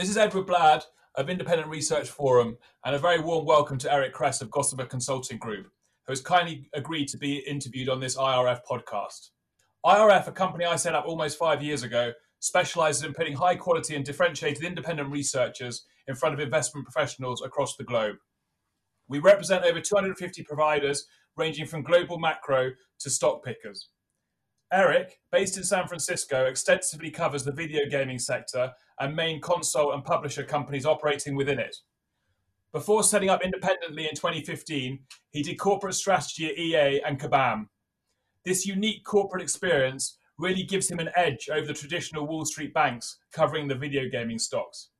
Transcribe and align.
This 0.00 0.08
is 0.08 0.16
Edward 0.16 0.46
Blad 0.46 0.82
of 1.16 1.28
Independent 1.28 1.68
Research 1.68 2.08
Forum, 2.08 2.56
and 2.86 2.94
a 2.94 2.98
very 2.98 3.20
warm 3.20 3.44
welcome 3.44 3.76
to 3.76 3.92
Eric 3.92 4.14
Kress 4.14 4.40
of 4.40 4.50
Gossamer 4.50 4.86
Consulting 4.86 5.36
Group, 5.36 5.66
who 6.06 6.12
has 6.12 6.22
kindly 6.22 6.70
agreed 6.72 7.06
to 7.08 7.18
be 7.18 7.40
interviewed 7.40 7.90
on 7.90 8.00
this 8.00 8.16
IRF 8.16 8.60
podcast. 8.66 9.28
IRF, 9.84 10.26
a 10.26 10.32
company 10.32 10.64
I 10.64 10.76
set 10.76 10.94
up 10.94 11.04
almost 11.04 11.36
five 11.36 11.62
years 11.62 11.82
ago, 11.82 12.14
specializes 12.38 13.02
in 13.02 13.12
putting 13.12 13.36
high 13.36 13.56
quality 13.56 13.94
and 13.94 14.02
differentiated 14.02 14.64
independent 14.64 15.10
researchers 15.10 15.84
in 16.08 16.14
front 16.14 16.32
of 16.32 16.40
investment 16.40 16.86
professionals 16.86 17.42
across 17.42 17.76
the 17.76 17.84
globe. 17.84 18.16
We 19.06 19.18
represent 19.18 19.66
over 19.66 19.82
250 19.82 20.44
providers, 20.44 21.08
ranging 21.36 21.66
from 21.66 21.82
global 21.82 22.18
macro 22.18 22.70
to 23.00 23.10
stock 23.10 23.44
pickers. 23.44 23.90
Eric, 24.72 25.18
based 25.32 25.56
in 25.56 25.64
San 25.64 25.88
Francisco, 25.88 26.44
extensively 26.44 27.10
covers 27.10 27.42
the 27.42 27.52
video 27.52 27.86
gaming 27.90 28.20
sector 28.20 28.72
and 29.00 29.16
main 29.16 29.40
console 29.40 29.92
and 29.92 30.04
publisher 30.04 30.44
companies 30.44 30.86
operating 30.86 31.34
within 31.34 31.58
it. 31.58 31.76
Before 32.72 33.02
setting 33.02 33.30
up 33.30 33.42
independently 33.42 34.08
in 34.08 34.14
2015, 34.14 35.00
he 35.30 35.42
did 35.42 35.58
corporate 35.58 35.94
strategy 35.94 36.46
at 36.46 36.58
EA 36.58 37.00
and 37.04 37.18
Kabam. 37.18 37.66
This 38.44 38.64
unique 38.64 39.04
corporate 39.04 39.42
experience 39.42 40.18
really 40.38 40.62
gives 40.62 40.88
him 40.88 41.00
an 41.00 41.10
edge 41.16 41.48
over 41.52 41.66
the 41.66 41.74
traditional 41.74 42.26
Wall 42.26 42.44
Street 42.44 42.72
banks 42.72 43.18
covering 43.32 43.66
the 43.66 43.74
video 43.74 44.08
gaming 44.08 44.38
stocks. 44.38 44.90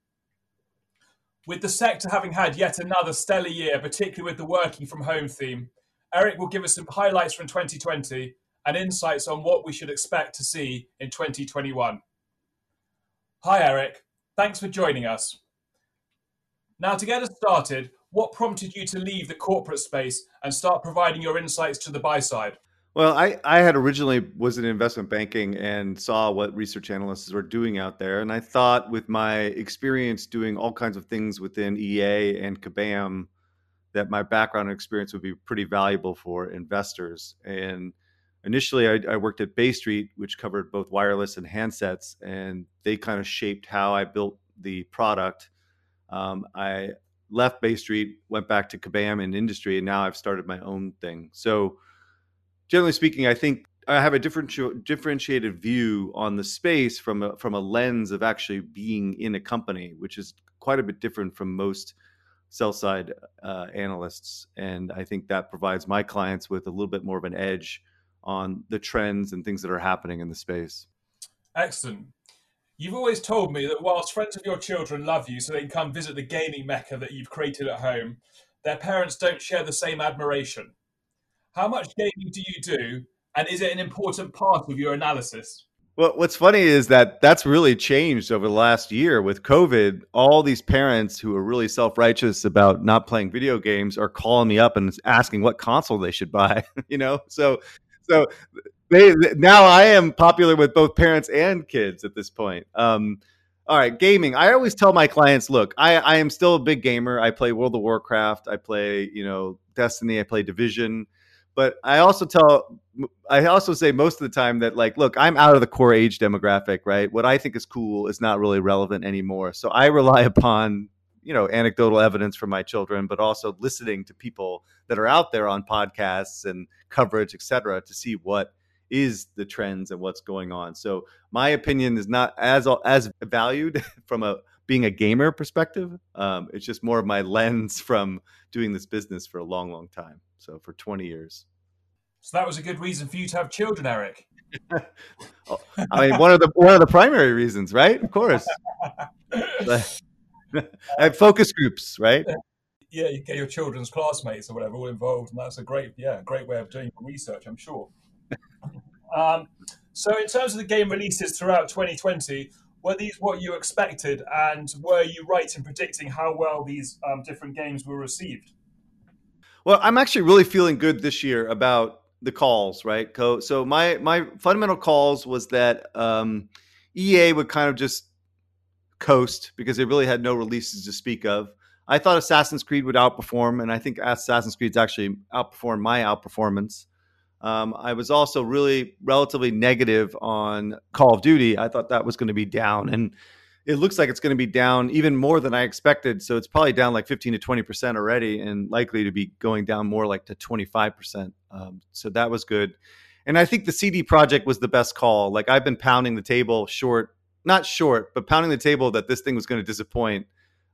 With 1.47 1.61
the 1.63 1.69
sector 1.69 2.09
having 2.11 2.33
had 2.33 2.57
yet 2.57 2.81
another 2.81 3.13
stellar 3.13 3.49
year, 3.49 3.79
particularly 3.79 4.33
with 4.33 4.37
the 4.37 4.45
working 4.45 4.87
from 4.87 5.03
home 5.03 5.29
theme, 5.29 5.71
Eric 6.13 6.39
will 6.39 6.49
give 6.49 6.65
us 6.65 6.75
some 6.75 6.87
highlights 6.91 7.35
from 7.35 7.47
2020 7.47 8.35
and 8.67 8.77
insights 8.77 9.29
on 9.29 9.43
what 9.43 9.65
we 9.65 9.73
should 9.73 9.91
expect 9.91 10.35
to 10.37 10.45
see 10.45 10.89
in 11.01 11.11
2021. 11.11 12.01
Hi, 13.45 13.63
Eric. 13.63 14.03
Thanks 14.37 14.61
for 14.61 14.69
joining 14.69 15.07
us. 15.07 15.39
Now, 16.79 16.95
to 16.95 17.07
get 17.07 17.23
us 17.23 17.31
started, 17.37 17.91
what 18.11 18.33
prompted 18.33 18.75
you 18.75 18.87
to 18.87 18.99
leave 18.99 19.29
the 19.29 19.35
corporate 19.35 19.79
space 19.79 20.27
and 20.43 20.53
start 20.53 20.83
providing 20.83 21.23
your 21.23 21.39
insights 21.39 21.79
to 21.79 21.93
the 21.93 22.01
buy 22.01 22.21
side? 22.21 22.59
Well, 22.95 23.17
I, 23.17 23.39
I 23.45 23.61
had 23.61 23.77
originally 23.77 24.27
was 24.37 24.59
in 24.59 24.65
investment 24.65 25.09
banking 25.09 25.57
and 25.57 25.99
saw 25.99 26.31
what 26.31 26.55
research 26.57 26.91
analysts 26.91 27.33
were 27.33 27.43
doing 27.43 27.79
out 27.79 27.99
there. 28.01 28.21
And 28.21 28.33
I 28.33 28.41
thought 28.41 28.91
with 28.91 29.09
my 29.09 29.39
experience 29.39 30.27
doing 30.27 30.57
all 30.57 30.73
kinds 30.73 30.97
of 30.97 31.07
things 31.07 31.41
within 31.41 31.77
EA 31.77 32.41
and 32.41 32.61
Kabam, 32.61 33.29
that 33.93 34.11
my 34.11 34.23
background 34.23 34.69
and 34.69 34.75
experience 34.75 35.13
would 35.13 35.23
be 35.23 35.35
pretty 35.35 35.65
valuable 35.65 36.15
for 36.15 36.51
investors. 36.51 37.37
And 37.45 37.93
initially 38.45 38.89
I, 38.89 38.99
I, 39.09 39.17
worked 39.17 39.41
at 39.41 39.55
Bay 39.55 39.73
Street, 39.73 40.11
which 40.17 40.39
covered 40.39 40.71
both 40.73 40.91
wireless 40.91 41.37
and 41.37 41.47
handsets, 41.47 42.17
and 42.23 42.67
they 42.85 42.97
kind 42.97 43.21
of 43.21 43.27
shaped 43.27 43.67
how 43.67 43.95
I 43.95 44.05
built 44.05 44.39
the 44.61 44.85
product. 44.85 45.51
Um, 46.11 46.47
I 46.55 46.91
left 47.31 47.61
Bay 47.61 47.77
Street, 47.77 48.17
went 48.29 48.49
back 48.49 48.69
to 48.71 48.79
Kabam 48.79 49.23
in 49.23 49.35
industry, 49.35 49.79
and 49.79 49.87
now 49.87 50.03
I've 50.03 50.17
started 50.17 50.47
my 50.47 50.61
own 50.61 50.93
thing. 51.01 51.31
So, 51.33 51.79
generally 52.69 52.93
speaking, 52.93 53.27
I 53.27 53.35
think 53.35 53.67
I 53.89 54.01
have 54.01 54.15
a 54.15 54.19
different 54.19 54.57
differentiated 54.85 55.61
view 55.61 56.13
on 56.15 56.37
the 56.37 56.45
space 56.45 56.99
from 56.99 57.23
a, 57.23 57.37
from 57.37 57.55
a 57.55 57.61
lens 57.61 58.11
of 58.11 58.23
actually 58.23 58.61
being 58.61 59.15
in 59.21 59.35
a 59.35 59.41
company, 59.41 59.95
which 59.99 60.19
is 60.19 60.35
quite 60.61 60.79
a 60.79 60.83
bit 60.83 61.01
different 61.01 61.35
from 61.35 61.55
most 61.55 61.95
sell 62.51 62.73
side 62.73 63.13
uh, 63.43 63.67
analysts. 63.75 64.47
And 64.57 64.93
I 64.93 65.05
think 65.05 65.29
that 65.29 65.51
provides 65.51 65.89
my 65.89 66.03
clients 66.03 66.51
with 66.51 66.67
a 66.67 66.71
little 66.71 66.89
bit 66.89 67.05
more 67.05 67.19
of 67.19 67.25
an 67.25 67.35
edge 67.35 67.83
on 68.25 68.65
the 68.69 68.79
trends 68.79 69.33
and 69.33 69.45
things 69.45 69.63
that 69.63 69.71
are 69.71 69.79
happening 69.79 70.21
in 70.21 70.29
the 70.29 70.35
space. 70.35 70.87
Excellent. 71.57 72.07
You've 72.77 72.95
always 72.95 73.21
told 73.21 73.53
me 73.53 73.67
that 73.67 73.83
whilst 73.83 74.15
friends 74.15 74.37
of 74.37 74.43
your 74.45 74.57
children 74.57 75.05
love 75.05 75.29
you 75.29 75.41
so 75.41 75.53
they 75.53 75.61
can 75.61 75.69
come 75.69 75.93
visit 75.93 76.17
the 76.17 76.23
gaming 76.23 76.67
mecca 76.67 76.97
that 76.97 77.13
you've 77.13 77.29
created 77.29 77.69
at 77.69 77.81
home, 77.81 78.17
their 78.65 78.77
parents 78.77 79.17
don't 79.17 79.43
share 79.43 79.63
the 79.63 79.73
same 79.73 80.01
admiration. 80.01 80.73
How 81.53 81.69
much 81.69 81.95
gaming 81.97 82.33
do 82.33 82.41
you 82.41 82.63
do, 82.63 83.05
and 83.37 83.49
is 83.49 83.61
it 83.61 83.73
an 83.73 83.79
important 83.79 84.33
part 84.33 84.71
of 84.71 84.79
your 84.79 84.95
analysis? 84.95 85.67
Well, 85.97 86.13
what's 86.15 86.37
funny 86.37 86.61
is 86.61 86.87
that 86.87 87.21
that's 87.21 87.45
really 87.45 87.77
changed 87.77 88.33
over 88.33 88.47
the 88.47 88.55
last 88.55 88.91
year 88.91 89.21
with 89.21 89.43
COVID. 89.43 90.03
All 90.15 90.43
these 90.43 90.63
parents 90.63 91.19
who 91.19 91.37
are 91.37 91.43
really 91.43 91.69
self 91.69 91.99
righteous 91.99 92.47
about 92.47 92.83
not 92.83 93.07
playing 93.07 93.31
video 93.31 93.59
games 93.59 93.99
are 93.99 94.09
calling 94.09 94.49
me 94.49 94.59
up 94.59 94.79
and 94.79 94.97
asking 95.05 95.43
what 95.43 95.59
console 95.59 95.99
they 95.99 96.11
should 96.11 96.33
buy. 96.33 96.65
you 96.89 96.97
know, 96.97 97.19
so 97.29 97.61
so 98.11 98.27
they 98.91 99.15
now 99.37 99.65
I 99.65 99.85
am 99.85 100.13
popular 100.13 100.57
with 100.57 100.75
both 100.75 100.97
parents 100.97 101.29
and 101.29 101.67
kids 101.69 102.05
at 102.05 102.15
this 102.15 102.29
point. 102.29 102.67
Um, 102.75 103.21
all 103.67 103.79
right, 103.79 103.97
gaming. 103.97 104.35
I 104.35 104.53
always 104.53 104.75
tell 104.75 104.93
my 104.93 105.07
clients, 105.07 105.49
look, 105.49 105.75
I, 105.79 105.95
I 105.97 106.17
am 106.17 106.29
still 106.29 106.57
a 106.57 106.59
big 106.59 106.83
gamer. 106.83 107.21
I 107.21 107.31
play 107.31 107.53
World 107.53 107.77
of 107.77 107.83
Warcraft. 107.83 108.49
I 108.49 108.57
play, 108.57 109.09
you 109.15 109.25
know, 109.25 109.61
Destiny. 109.77 110.19
I 110.19 110.25
play 110.25 110.43
Division. 110.43 111.07
But 111.55 111.77
I 111.85 111.99
also 111.99 112.27
tell, 112.27 112.81
I 113.29 113.45
also 113.45 113.75
say 113.75 113.93
most 113.93 114.21
of 114.21 114.29
the 114.29 114.35
time 114.35 114.59
that, 114.61 114.75
like, 114.75 114.97
look, 114.97 115.17
I'm 115.17 115.37
out 115.37 115.55
of 115.55 115.61
the 115.61 115.69
core 115.69 115.95
age 115.95 116.19
demographic, 116.19 116.81
right? 116.85 117.13
What 117.13 117.25
I 117.25 117.39
think 117.39 117.55
is 117.55 117.65
cool 117.65 118.09
is 118.09 118.21
not 118.21 118.41
really 118.41 118.59
relevant 118.59 119.05
anymore. 119.05 119.53
So 119.53 119.69
I 119.69 119.87
rely 119.87 120.23
upon 120.23 120.89
you 121.23 121.35
know 121.35 121.49
anecdotal 121.51 122.01
evidence 122.01 122.37
from 122.37 122.51
my 122.51 122.63
children 122.63 123.07
but 123.07 123.21
also 123.21 123.57
listening 123.59 124.05
to 124.05 124.15
people 124.15 124.65
that 124.89 124.99
are 124.99 125.07
out 125.07 125.33
there 125.33 125.47
on 125.47 125.63
podcasts 125.63 126.45
and 126.45 126.67
coverage 126.89 127.35
et 127.35 127.43
cetera 127.43 127.81
to 127.81 127.95
see 127.95 128.15
what 128.15 128.53
is 128.91 129.29
the 129.37 129.45
trends 129.45 129.91
and 129.91 130.01
what's 130.01 130.21
going 130.21 130.53
on. 130.53 130.75
So 130.75 131.07
my 131.31 131.51
opinion 131.51 131.97
is 131.97 132.09
not 132.09 132.35
as 132.37 132.69
as 132.85 133.11
valued 133.23 133.83
from 134.07 134.23
a 134.23 134.39
being 134.67 134.85
a 134.85 134.91
gamer 134.91 135.33
perspective. 135.33 135.99
Um, 136.15 136.49
it's 136.53 136.67
just 136.67 136.83
more 136.83 136.99
of 136.99 137.07
my 137.07 137.23
lens 137.23 137.81
from 137.89 138.21
doing 138.53 138.73
this 138.73 138.87
business 138.87 139.27
for 139.27 139.39
a 139.39 139.45
long 139.45 139.71
long 139.71 139.89
time. 139.89 140.21
So 140.39 140.61
for 140.63 140.73
20 140.73 141.07
years. 141.07 141.47
So 142.23 142.37
that 142.37 142.47
was 142.47 142.59
a 142.59 142.63
good 142.63 142.79
reason 142.79 143.09
for 143.09 143.17
you 143.17 143.27
to 143.29 143.37
have 143.39 143.51
children 143.51 143.87
eric. 143.87 144.27
I 145.93 146.09
mean 146.09 146.19
one 146.19 146.33
of 146.33 146.41
the 146.41 146.51
one 146.55 146.75
of 146.75 146.81
the 146.81 146.87
primary 146.87 147.33
reasons 147.33 147.73
right? 147.73 148.03
Of 148.03 148.11
course 148.11 148.47
and 150.99 151.17
focus 151.17 151.53
groups, 151.53 151.99
right? 151.99 152.25
Yeah, 152.91 153.09
you 153.09 153.23
get 153.23 153.37
your 153.37 153.47
children's 153.47 153.91
classmates 153.91 154.51
or 154.51 154.55
whatever 154.55 154.75
all 154.75 154.89
involved, 154.89 155.31
and 155.31 155.39
that's 155.39 155.59
a 155.59 155.63
great, 155.63 155.93
yeah, 155.97 156.21
great 156.25 156.47
way 156.47 156.59
of 156.59 156.71
doing 156.71 156.91
research, 157.01 157.45
I'm 157.47 157.57
sure. 157.57 157.89
um, 159.17 159.47
so, 159.93 160.17
in 160.19 160.27
terms 160.27 160.53
of 160.53 160.59
the 160.59 160.65
game 160.65 160.91
releases 160.91 161.39
throughout 161.39 161.69
2020, 161.69 162.51
were 162.83 162.97
these 162.97 163.17
what 163.21 163.43
you 163.43 163.55
expected, 163.55 164.23
and 164.35 164.73
were 164.81 165.03
you 165.03 165.25
right 165.29 165.55
in 165.57 165.63
predicting 165.63 166.09
how 166.09 166.35
well 166.37 166.65
these 166.65 166.99
um, 167.09 167.23
different 167.23 167.55
games 167.55 167.85
were 167.85 167.97
received? 167.97 168.53
Well, 169.65 169.79
I'm 169.83 169.99
actually 169.99 170.23
really 170.23 170.45
feeling 170.45 170.79
good 170.79 171.03
this 171.03 171.23
year 171.23 171.47
about 171.47 172.01
the 172.23 172.33
calls, 172.33 172.85
right? 172.85 173.09
So 173.17 173.65
my 173.65 173.99
my 173.99 174.27
fundamental 174.39 174.77
calls 174.77 175.27
was 175.27 175.49
that 175.49 175.95
um, 175.95 176.49
EA 176.95 177.33
would 177.33 177.49
kind 177.49 177.69
of 177.69 177.77
just 177.77 178.10
coast 179.01 179.53
because 179.57 179.77
they 179.77 179.85
really 179.85 180.07
had 180.07 180.23
no 180.23 180.35
releases 180.35 180.85
to 180.85 180.93
speak 180.93 181.25
of. 181.25 181.49
I 181.89 181.99
thought 181.99 182.19
Assassin's 182.19 182.63
Creed 182.63 182.85
would 182.85 182.95
outperform, 182.95 183.61
and 183.61 183.73
I 183.73 183.79
think 183.79 183.99
Assassin's 184.01 184.55
Creed's 184.55 184.77
actually 184.77 185.17
outperformed 185.35 185.81
my 185.81 186.03
outperformance. 186.03 186.87
Um, 187.41 187.75
I 187.77 187.95
was 187.95 188.11
also 188.11 188.43
really 188.43 188.95
relatively 189.03 189.51
negative 189.51 190.15
on 190.21 190.77
Call 190.93 191.15
of 191.15 191.23
Duty. 191.23 191.59
I 191.59 191.69
thought 191.69 191.89
that 191.89 192.05
was 192.05 192.17
going 192.17 192.29
to 192.29 192.35
be 192.35 192.45
down, 192.45 192.91
and 192.91 193.17
it 193.67 193.77
looks 193.77 193.99
like 193.99 194.09
it's 194.09 194.21
going 194.21 194.31
to 194.31 194.37
be 194.37 194.47
down 194.47 194.91
even 194.91 195.17
more 195.17 195.41
than 195.41 195.53
I 195.53 195.63
expected. 195.63 196.23
So 196.23 196.37
it's 196.37 196.47
probably 196.47 196.73
down 196.73 196.93
like 196.93 197.09
15 197.09 197.33
to 197.33 197.39
20 197.39 197.63
percent 197.63 197.97
already, 197.97 198.41
and 198.41 198.71
likely 198.71 199.05
to 199.05 199.11
be 199.11 199.33
going 199.39 199.65
down 199.65 199.87
more 199.87 200.07
like 200.07 200.27
to 200.27 200.35
25 200.35 200.97
percent. 200.97 201.35
Um, 201.51 201.81
so 201.93 202.11
that 202.11 202.31
was 202.31 202.45
good. 202.45 202.75
And 203.27 203.39
I 203.39 203.45
think 203.45 203.65
the 203.65 203.73
CD 203.73 204.03
Projekt 204.03 204.47
was 204.47 204.59
the 204.59 204.69
best 204.69 204.95
call. 204.95 205.33
Like 205.33 205.49
I've 205.49 205.65
been 205.65 205.77
pounding 205.77 206.15
the 206.15 206.23
table 206.23 206.67
short 206.67 207.17
not 207.45 207.65
short, 207.65 208.15
but 208.15 208.27
pounding 208.27 208.51
the 208.51 208.57
table 208.57 208.91
that 208.91 209.09
this 209.09 209.21
thing 209.21 209.35
was 209.35 209.47
going 209.47 209.61
to 209.61 209.67
disappoint 209.67 210.27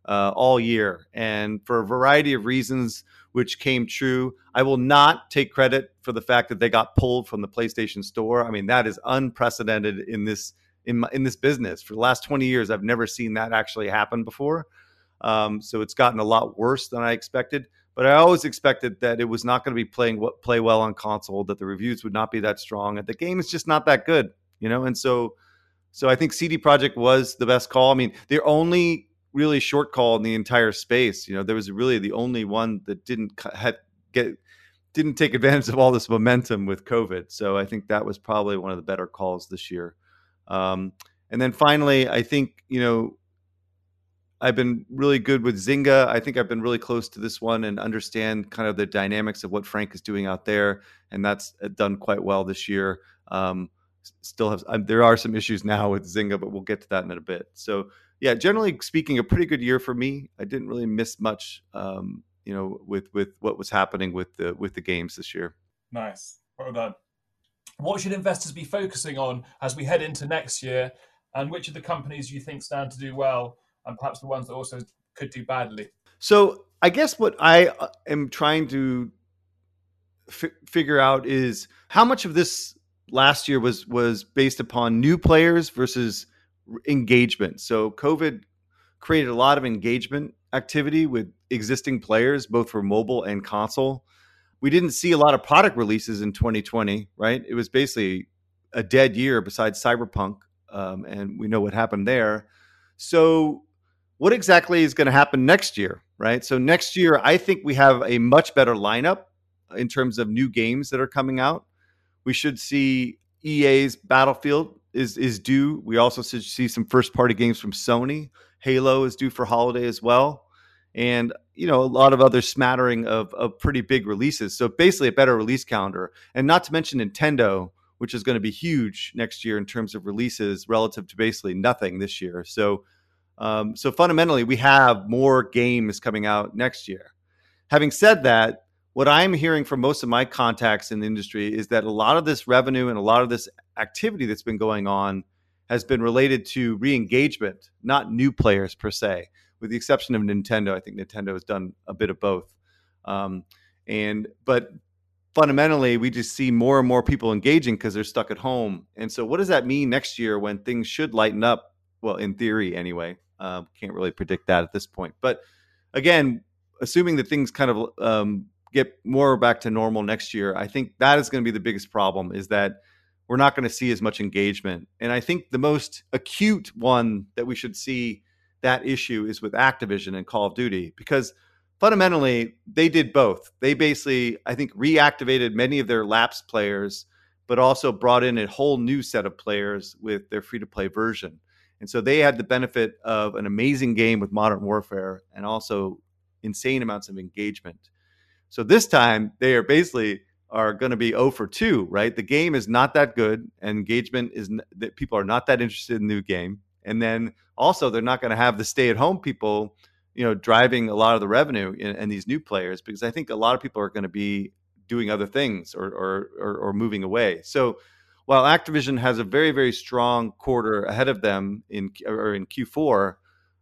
uh, 0.07 0.33
all 0.35 0.59
year. 0.59 1.07
And 1.15 1.61
for 1.65 1.81
a 1.81 1.87
variety 1.87 2.33
of 2.35 2.45
reasons, 2.45 3.05
which 3.33 3.59
came 3.59 3.87
true, 3.87 4.35
I 4.55 4.63
will 4.63 4.77
not 4.79 5.31
take 5.31 5.53
credit 5.53 5.91
for 6.01 6.13
the 6.13 6.23
fact 6.23 6.49
that 6.49 6.59
they 6.59 6.71
got 6.71 6.97
pulled 6.97 7.29
from 7.29 7.43
the 7.43 7.49
PlayStation 7.49 8.05
Store. 8.05 8.45
I 8.45 8.51
mean, 8.51 8.67
that 8.67 8.87
is 8.87 8.99
unprecedented 9.05 10.09
in 10.09 10.25
this 10.25 10.55
in 10.85 11.01
my, 11.01 11.09
in 11.13 11.23
this 11.25 11.37
business. 11.37 11.83
For 11.83 11.95
the 11.95 12.01
last 12.01 12.25
twenty 12.25 12.47
years, 12.47 12.71
I've 12.71 12.85
never 12.85 13.07
seen 13.07 13.35
that 13.35 13.53
actually 13.53 13.89
happen 13.89 14.25
before. 14.25 14.67
Um, 15.21 15.61
so 15.61 15.81
it's 15.81 15.95
gotten 15.95 16.21
a 16.21 16.25
lot 16.25 16.59
worse 16.59 16.89
than 16.89 17.03
I 17.03 17.13
expected. 17.13 17.67
But 17.95 18.07
I 18.07 18.15
always 18.15 18.45
expected 18.45 19.01
that 19.01 19.21
it 19.21 19.25
was 19.25 19.45
not 19.45 19.65
going 19.65 19.75
to 19.75 19.83
be 19.83 19.85
playing 19.85 20.21
what 20.21 20.43
play 20.43 20.61
well 20.61 20.81
on 20.81 20.95
console, 20.95 21.45
that 21.45 21.59
the 21.59 21.67
reviews 21.67 22.05
would 22.05 22.13
not 22.13 22.31
be 22.31 22.41
that 22.41 22.61
strong, 22.61 22.99
and 22.99 23.07
the 23.07 23.15
game 23.15 23.41
is 23.41 23.51
just 23.51 23.67
not 23.67 23.87
that 23.87 24.07
good, 24.07 24.31
you 24.61 24.69
know. 24.69 24.85
And 24.85 24.97
so 24.97 25.35
so 25.97 26.11
I 26.11 26.15
think 26.15 26.35
CD 26.35 26.59
Projekt 26.59 26.95
was 26.95 27.37
the 27.37 27.47
best 27.47 27.71
call. 27.71 27.91
I 27.91 27.95
mean, 27.95 28.13
they're 28.29 28.47
only 28.47 29.09
really 29.33 29.61
short 29.61 29.93
call 29.93 30.15
in 30.17 30.23
the 30.23 30.35
entire 30.35 30.71
space. 30.71 31.27
You 31.27 31.35
know, 31.35 31.43
there 31.43 31.57
was 31.57 31.71
really 31.71 31.99
the 31.99 32.13
only 32.13 32.45
one 32.45 32.83
that 32.85 33.07
didn't 33.07 33.33
had 33.55 33.79
get 34.13 34.37
didn't 34.93 35.15
take 35.15 35.33
advantage 35.33 35.71
of 35.71 35.79
all 35.79 35.93
this 35.93 36.11
momentum 36.11 36.67
with 36.67 36.85
COVID. 36.85 37.33
So 37.33 37.57
I 37.57 37.65
think 37.65 37.89
that 37.89 38.05
was 38.05 38.19
probably 38.19 38.59
one 38.59 38.73
of 38.73 38.77
the 38.77 38.83
better 38.83 39.07
calls 39.07 39.49
this 39.49 39.71
year. 39.71 39.95
Um, 40.49 40.93
and 41.31 41.41
then 41.41 41.53
finally, 41.53 42.07
I 42.07 42.23
think 42.23 42.63
you 42.69 42.81
know 42.81 43.17
I've 44.39 44.55
been 44.55 44.85
really 44.91 45.19
good 45.19 45.43
with 45.43 45.57
Zynga. 45.57 46.09
I 46.09 46.21
think 46.21 46.37
I've 46.37 46.47
been 46.47 46.61
really 46.61 46.79
close 46.79 47.09
to 47.09 47.21
this 47.21 47.41
one 47.41 47.65
and 47.65 47.81
understand 47.81 48.51
kind 48.51 48.69
of 48.69 48.77
the 48.77 48.85
dynamics 48.85 49.45
of 49.45 49.51
what 49.51 49.65
Frank 49.65 49.95
is 49.95 50.03
doing 50.03 50.27
out 50.27 50.45
there, 50.45 50.83
and 51.11 51.25
that's 51.25 51.55
uh, 51.63 51.69
done 51.69 51.97
quite 51.97 52.23
well 52.23 52.45
this 52.45 52.69
year. 52.69 53.01
Um, 53.29 53.71
still 54.23 54.51
have 54.51 54.65
um, 54.67 54.85
there 54.87 55.03
are 55.03 55.17
some 55.17 55.35
issues 55.35 55.65
now 55.65 55.91
with 55.91 56.05
Zynga, 56.05 56.39
but 56.39 56.53
we'll 56.53 56.63
get 56.63 56.81
to 56.83 56.89
that 56.91 57.05
in 57.05 57.11
a 57.11 57.21
bit. 57.21 57.49
So 57.55 57.89
yeah, 58.21 58.35
generally 58.35 58.77
speaking, 58.81 59.19
a 59.19 59.25
pretty 59.25 59.47
good 59.47 59.63
year 59.63 59.79
for 59.79 59.95
me. 59.95 60.31
I 60.39 60.45
didn't 60.45 60.69
really 60.69 60.87
miss 60.87 61.21
much, 61.21 61.63
um, 61.75 62.23
you 62.45 62.55
know, 62.55 62.81
with 62.87 63.13
with 63.13 63.31
what 63.41 63.59
was 63.59 63.71
happening 63.71 64.13
with 64.13 64.37
the 64.37 64.55
with 64.55 64.75
the 64.75 64.81
games 64.81 65.17
this 65.17 65.35
year. 65.35 65.55
Nice, 65.93 66.41
well 66.59 66.73
done. 66.73 66.95
What 67.79 68.01
should 68.01 68.13
investors 68.13 68.53
be 68.53 68.65
focusing 68.65 69.19
on 69.19 69.45
as 69.61 69.77
we 69.77 69.85
head 69.85 70.03
into 70.03 70.27
next 70.27 70.63
year, 70.63 70.93
and 71.35 71.51
which 71.51 71.69
of 71.69 71.75
the 71.75 71.81
companies 71.81 72.33
you 72.33 72.41
think 72.41 72.63
stand 72.63 72.91
to 72.93 72.99
do 72.99 73.15
well, 73.15 73.59
and 73.85 73.99
perhaps 73.99 74.21
the 74.21 74.27
ones 74.27 74.47
that 74.47 74.55
also 74.55 74.79
could 75.15 75.31
do 75.31 75.45
badly? 75.45 75.89
So 76.19 76.65
I 76.81 76.91
guess 76.91 77.19
what 77.19 77.37
I 77.39 77.67
uh, 77.67 77.89
am 78.07 78.31
trying 78.31 78.69
to 78.69 79.11
f- 80.29 80.45
figure 80.65 80.99
out 80.99 81.27
is 81.27 81.69
how 81.89 82.05
much 82.05 82.25
of 82.25 82.35
this 82.35 82.77
last 83.11 83.49
year 83.49 83.61
was 83.61 83.87
was 83.87 84.25
based 84.25 84.61
upon 84.61 85.01
new 85.01 85.19
players 85.19 85.71
versus 85.71 86.27
engagement. 86.89 87.61
So 87.61 87.91
COVID 87.91 88.43
created 89.01 89.29
a 89.29 89.35
lot 89.35 89.59
of 89.59 89.65
engagement 89.65 90.35
activity 90.53 91.07
with 91.07 91.33
existing 91.51 92.01
players, 92.01 92.47
both 92.47 92.71
for 92.71 92.83
mobile 92.83 93.23
and 93.25 93.45
console. 93.45 94.05
We 94.61 94.71
didn't 94.71 94.91
see 94.91 95.13
a 95.13 95.19
lot 95.19 95.35
of 95.35 95.43
product 95.43 95.77
releases 95.77 96.23
in 96.23 96.33
2020, 96.33 97.09
right? 97.17 97.43
It 97.47 97.55
was 97.55 97.69
basically 97.69 98.29
a 98.73 98.83
dead 98.83 99.17
year 99.17 99.41
besides 99.41 99.83
Cyberpunk, 99.83 100.39
um, 100.73 101.05
and 101.05 101.39
we 101.39 101.47
know 101.47 101.61
what 101.61 101.75
happened 101.75 102.09
there. 102.09 102.47
So, 102.97 103.63
what 104.19 104.33
exactly 104.33 104.83
is 104.83 104.95
going 104.95 105.07
to 105.07 105.13
happen 105.13 105.45
next 105.45 105.77
year, 105.77 106.03
right? 106.17 106.43
So, 106.43 106.57
next 106.57 106.97
year, 106.97 107.21
I 107.23 107.37
think 107.37 107.61
we 107.65 107.75
have 107.75 108.03
a 108.07 108.19
much 108.19 108.55
better 108.55 108.75
lineup 108.75 109.25
in 109.77 109.89
terms 109.89 110.19
of 110.19 110.29
new 110.29 110.49
games 110.49 110.91
that 110.91 111.01
are 111.01 111.07
coming 111.07 111.39
out. 111.39 111.67
We 112.27 112.35
should 112.35 112.59
see 112.59 113.19
EA's 113.45 113.95
Battlefield 113.97 114.79
is 114.93 115.17
is 115.17 115.39
due. 115.39 115.81
We 115.85 115.97
also 115.97 116.23
should 116.23 116.43
see 116.43 116.67
some 116.67 116.85
first 116.85 117.15
party 117.15 117.35
games 117.35 117.61
from 117.61 117.71
Sony. 117.71 118.31
Halo 118.59 119.05
is 119.05 119.15
due 119.15 119.31
for 119.31 119.45
holiday 119.45 119.87
as 119.87 120.03
well, 120.03 120.45
and 120.93 121.33
you 121.55 121.69
know 121.69 121.81
a 121.81 121.87
lot 121.87 122.13
of 122.13 122.21
other 122.21 122.43
smattering 122.43 123.07
of 123.07 123.33
of 123.33 123.59
pretty 123.61 123.81
big 123.81 124.09
releases. 124.09 124.59
So 124.59 124.67
basically, 124.69 125.07
a 125.09 125.13
better 125.13 125.37
release 125.37 125.65
calendar, 125.65 126.13
and 126.35 126.49
not 126.49 126.65
to 126.65 126.73
mention 126.73 126.99
Nintendo, 126.99 127.71
which 127.99 128.13
is 128.13 128.25
going 128.25 128.35
to 128.35 128.41
be 128.41 128.51
huge 128.51 129.13
next 129.15 129.45
year 129.45 129.57
in 129.57 129.65
terms 129.65 129.95
of 129.95 130.05
releases 130.05 130.69
relative 130.69 131.07
to 131.07 131.17
basically 131.17 131.55
nothing 131.55 131.99
this 131.99 132.21
year. 132.21 132.45
So. 132.45 132.85
Um, 133.39 133.77
so 133.77 133.93
fundamentally, 133.93 134.45
we 134.45 134.57
have 134.57 135.11
more 135.11 135.43
games 135.43 136.01
coming 136.01 136.25
out 136.25 136.57
next 136.57 136.89
year. 136.89 137.13
Having 137.69 137.91
said 137.91 138.23
that, 138.23 138.66
what 138.97 139.09
I'm 139.09 139.35
hearing 139.35 139.65
from 139.65 139.83
most 139.83 140.03
of 140.03 140.09
my 140.09 140.25
contacts 140.25 140.91
in 140.91 141.01
the 141.01 141.07
industry 141.07 141.55
is 141.55 141.69
that 141.69 141.85
a 141.85 141.91
lot 141.91 142.17
of 142.17 142.25
this 142.25 142.49
revenue 142.49 142.89
and 142.89 142.97
a 142.97 143.03
lot 143.03 143.21
of 143.21 143.29
this 143.29 143.47
activity 143.77 144.25
that's 144.25 144.43
been 144.43 144.57
going 144.57 144.87
on 144.87 145.23
has 145.69 145.85
been 145.85 146.01
related 146.01 146.47
to 146.47 146.77
re-engagement, 146.77 147.69
not 147.83 148.11
new 148.11 148.33
players 148.33 148.75
per 148.75 148.91
se. 148.91 149.29
With 149.61 149.69
the 149.69 149.77
exception 149.77 150.15
of 150.15 150.23
Nintendo, 150.23 150.75
I 150.75 150.81
think 150.81 150.99
Nintendo 150.99 151.35
has 151.35 151.45
done 151.45 151.75
a 151.87 151.93
bit 151.93 152.09
of 152.09 152.19
both. 152.21 152.55
Um, 153.05 153.45
and 153.87 154.29
but 154.47 154.71
fundamentally, 155.35 155.99
we 155.99 156.09
just 156.09 156.35
see 156.35 156.51
more 156.51 156.79
and 156.79 156.89
more 156.89 157.03
people 157.03 157.35
engaging 157.35 157.75
because 157.75 157.93
they're 157.93 158.03
stuck 158.03 158.31
at 158.31 158.39
home. 158.39 158.87
And 158.97 159.13
so, 159.13 159.27
what 159.27 159.37
does 159.37 159.49
that 159.49 159.67
mean 159.67 159.91
next 159.91 160.19
year 160.19 160.39
when 160.39 160.61
things 160.61 160.87
should 160.87 161.13
lighten 161.13 161.45
up? 161.45 161.75
Well, 162.01 162.17
in 162.17 162.33
theory, 162.33 162.75
anyway. 162.75 163.19
Um, 163.41 163.69
can't 163.79 163.93
really 163.93 164.11
predict 164.11 164.47
that 164.47 164.63
at 164.65 164.73
this 164.73 164.87
point. 164.87 165.15
But 165.21 165.43
again, 165.93 166.45
assuming 166.81 167.17
that 167.17 167.29
things 167.29 167.51
kind 167.51 167.71
of 167.71 167.91
um, 167.99 168.47
get 168.73 168.99
more 169.05 169.37
back 169.37 169.61
to 169.63 169.71
normal 169.71 170.03
next 170.03 170.35
year, 170.35 170.55
I 170.57 170.67
think 170.67 170.93
that 170.99 171.19
is 171.19 171.29
going 171.29 171.43
to 171.43 171.49
be 171.49 171.53
the 171.53 171.61
biggest 171.61 171.91
problem 171.91 172.33
is 172.33 172.49
that 172.49 172.81
we're 173.29 173.37
not 173.37 173.57
going 173.57 173.65
to 173.65 173.75
see 173.75 173.91
as 173.91 174.03
much 174.03 174.21
engagement. 174.21 174.89
And 175.01 175.11
I 175.13 175.21
think 175.21 175.51
the 175.51 175.59
most 175.59 176.05
acute 176.13 176.71
one 176.77 177.27
that 177.35 177.47
we 177.47 177.55
should 177.55 177.77
see 177.77 178.23
that 178.63 178.87
issue 178.87 179.27
is 179.27 179.43
with 179.43 179.53
Activision 179.53 180.17
and 180.17 180.27
Call 180.27 180.47
of 180.47 180.55
Duty 180.55 180.93
because 180.97 181.35
fundamentally 181.79 182.55
they 182.67 182.89
did 182.89 183.13
both. 183.13 183.51
They 183.61 183.75
basically, 183.75 184.39
I 184.47 184.55
think, 184.55 184.73
reactivated 184.75 185.55
many 185.55 185.79
of 185.79 185.89
their 185.89 186.05
lapsed 186.05 186.49
players, 186.49 187.07
but 187.47 187.59
also 187.59 187.93
brought 187.93 188.25
in 188.25 188.39
a 188.39 188.47
whole 188.47 188.79
new 188.79 189.03
set 189.03 189.27
of 189.27 189.39
players 189.39 189.97
with 190.01 190.29
their 190.31 190.43
free 190.43 190.59
to 190.59 190.67
play 190.67 190.89
version. 190.89 191.39
And 191.81 191.91
so 191.91 192.01
they 192.01 192.19
had 192.19 192.39
the 192.39 192.45
benefit 192.45 192.95
of 193.05 193.35
an 193.35 193.47
amazing 193.47 193.95
game 193.95 194.19
with 194.19 194.33
Modern 194.33 194.63
Warfare 194.63 195.23
and 195.35 195.45
also 195.45 195.99
insane 196.43 196.83
amounts 196.83 197.09
of 197.09 197.19
engagement. 197.19 197.91
So 198.49 198.63
this 198.63 198.87
time 198.87 199.33
they 199.39 199.55
are 199.55 199.63
basically 199.63 200.21
are 200.51 200.73
going 200.73 200.91
to 200.91 200.97
be 200.97 201.11
0 201.11 201.31
for 201.33 201.47
2, 201.47 201.87
right? 201.91 202.15
The 202.15 202.23
game 202.23 202.55
is 202.55 202.69
not 202.69 202.95
that 202.95 203.17
good. 203.17 203.51
Engagement 203.63 204.33
is 204.35 204.51
that 204.77 204.97
people 204.97 205.19
are 205.19 205.25
not 205.25 205.47
that 205.47 205.61
interested 205.61 206.01
in 206.01 206.07
the 206.07 206.15
new 206.15 206.23
game. 206.23 206.61
And 206.85 207.03
then 207.03 207.35
also 207.57 207.91
they're 207.91 208.03
not 208.03 208.21
going 208.21 208.31
to 208.31 208.37
have 208.37 208.59
the 208.59 208.65
stay 208.65 208.89
at 208.89 208.97
home 208.97 209.19
people, 209.19 209.77
you 210.15 210.25
know, 210.25 210.35
driving 210.35 210.89
a 210.89 210.95
lot 210.95 211.15
of 211.15 211.21
the 211.21 211.29
revenue 211.29 211.75
in, 211.79 212.09
these 212.09 212.29
new 212.29 212.39
players 212.39 212.81
because 212.81 213.03
I 213.03 213.11
think 213.11 213.29
a 213.29 213.35
lot 213.35 213.55
of 213.55 213.61
people 213.61 213.83
are 213.83 213.91
going 213.91 214.05
to 214.05 214.09
be 214.09 214.53
doing 214.89 215.11
other 215.11 215.27
things 215.27 215.75
or, 215.75 215.87
or, 215.87 216.31
or, 216.41 216.57
or 216.59 216.73
moving 216.73 217.03
away. 217.03 217.41
So 217.43 217.79
while 218.27 218.45
Activision 218.45 218.99
has 218.99 219.19
a 219.19 219.25
very, 219.25 219.51
very 219.51 219.73
strong 219.73 220.33
quarter 220.33 220.85
ahead 220.85 221.09
of 221.09 221.23
them 221.23 221.65
in 221.69 221.91
or 222.07 222.35
in 222.35 222.47
Q4, 222.47 223.15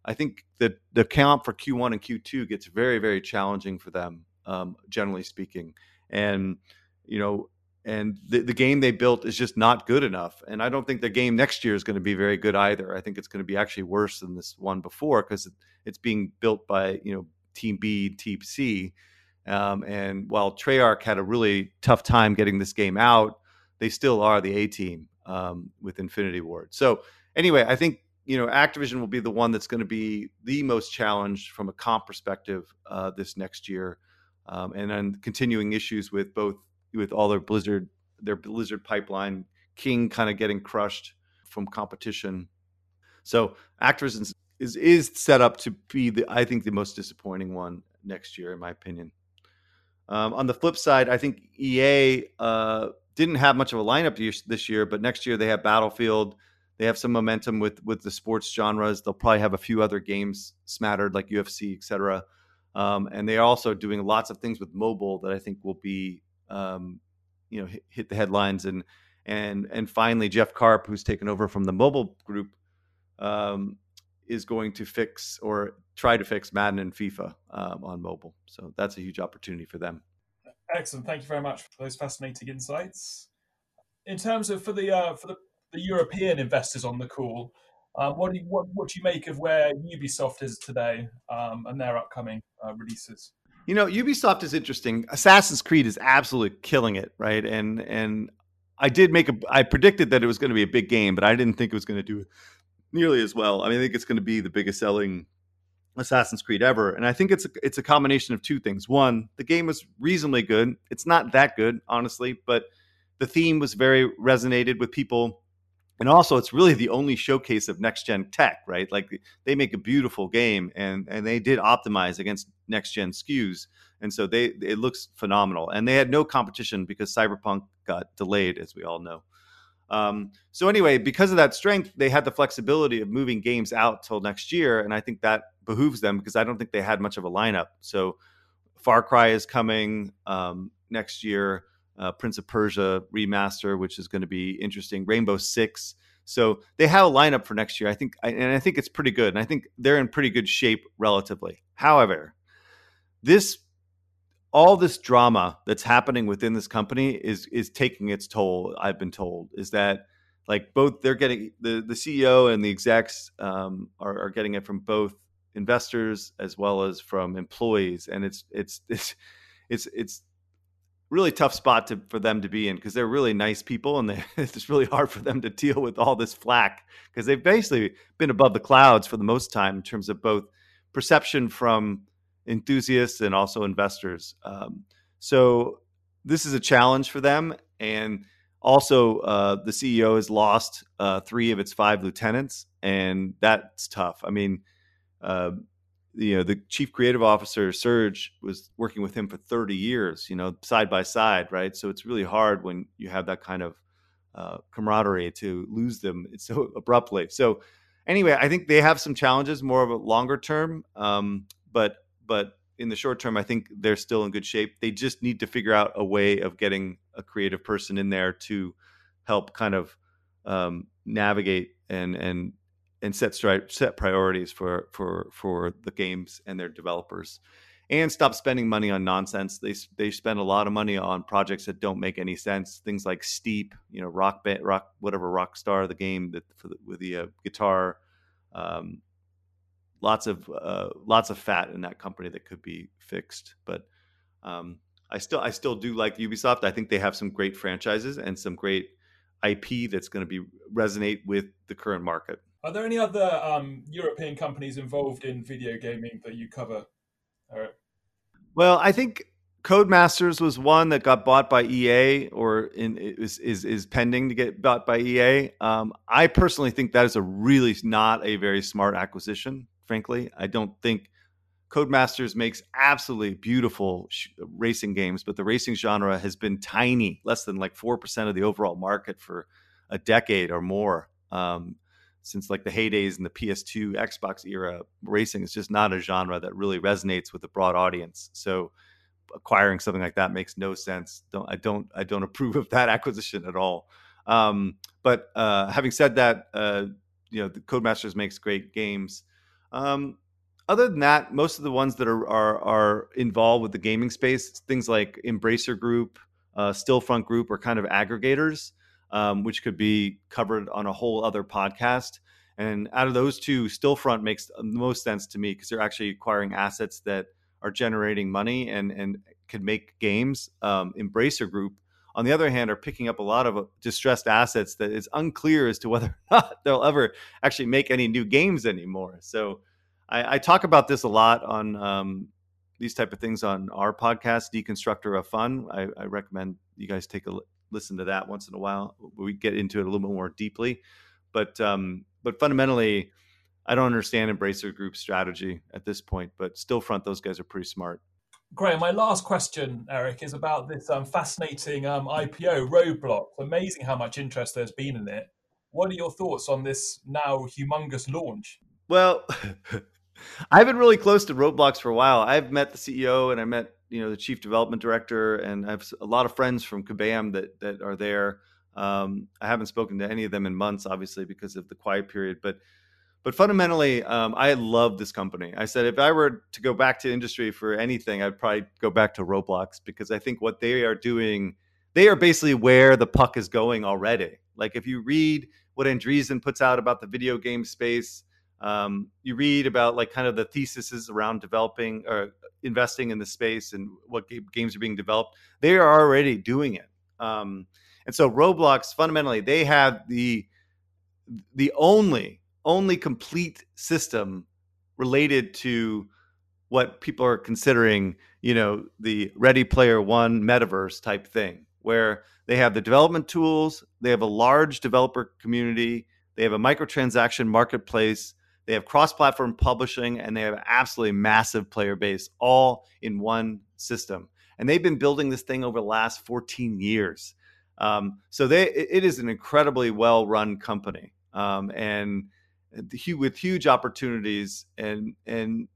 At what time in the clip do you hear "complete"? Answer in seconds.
402.96-403.66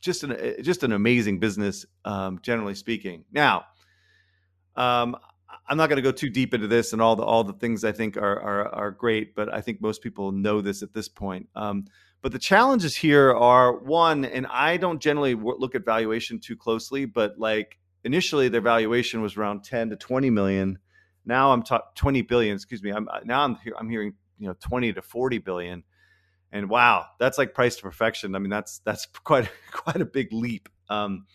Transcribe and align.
just 0.00 0.24
an 0.24 0.62
just 0.62 0.82
an 0.82 0.92
amazing 0.92 1.38
business, 1.38 1.86
um, 2.04 2.38
generally 2.42 2.74
speaking. 2.74 3.24
Now, 3.32 3.64
um, 4.76 5.16
I'm 5.68 5.76
not 5.76 5.88
going 5.88 5.96
to 5.96 6.02
go 6.02 6.12
too 6.12 6.30
deep 6.30 6.54
into 6.54 6.66
this 6.66 6.92
and 6.92 7.02
all 7.02 7.16
the 7.16 7.22
all 7.22 7.44
the 7.44 7.54
things 7.54 7.84
I 7.84 7.92
think 7.92 8.16
are 8.16 8.40
are, 8.40 8.74
are 8.74 8.90
great, 8.90 9.34
but 9.34 9.52
I 9.52 9.60
think 9.60 9.80
most 9.80 10.02
people 10.02 10.32
know 10.32 10.60
this 10.60 10.82
at 10.82 10.92
this 10.92 11.08
point. 11.08 11.48
Um, 11.54 11.86
but 12.20 12.32
the 12.32 12.38
challenges 12.38 12.96
here 12.96 13.32
are 13.32 13.78
one, 13.78 14.24
and 14.24 14.46
I 14.46 14.76
don't 14.76 15.00
generally 15.00 15.34
look 15.34 15.74
at 15.74 15.84
valuation 15.84 16.40
too 16.40 16.56
closely, 16.56 17.04
but 17.04 17.38
like 17.38 17.78
initially 18.04 18.48
their 18.48 18.60
valuation 18.60 19.22
was 19.22 19.36
around 19.36 19.64
10 19.64 19.90
to 19.90 19.96
20 19.96 20.30
million. 20.30 20.78
Now 21.24 21.52
I'm 21.52 21.62
talking 21.62 21.86
20 21.94 22.22
billion. 22.22 22.56
Excuse 22.56 22.82
me. 22.82 22.90
I'm 22.90 23.08
now 23.24 23.42
I'm 23.44 23.56
I'm 23.78 23.88
hearing 23.88 24.14
you 24.38 24.48
know 24.48 24.56
20 24.60 24.94
to 24.94 25.02
40 25.02 25.38
billion, 25.38 25.84
and 26.50 26.68
wow, 26.68 27.06
that's 27.20 27.38
like 27.38 27.54
price 27.54 27.76
to 27.76 27.82
perfection. 27.82 28.34
I 28.34 28.38
mean 28.40 28.50
that's 28.50 28.80
that's 28.80 29.06
quite 29.24 29.48
quite 29.70 30.00
a 30.00 30.06
big 30.06 30.32
leap. 30.32 30.68
Um, 30.90 31.26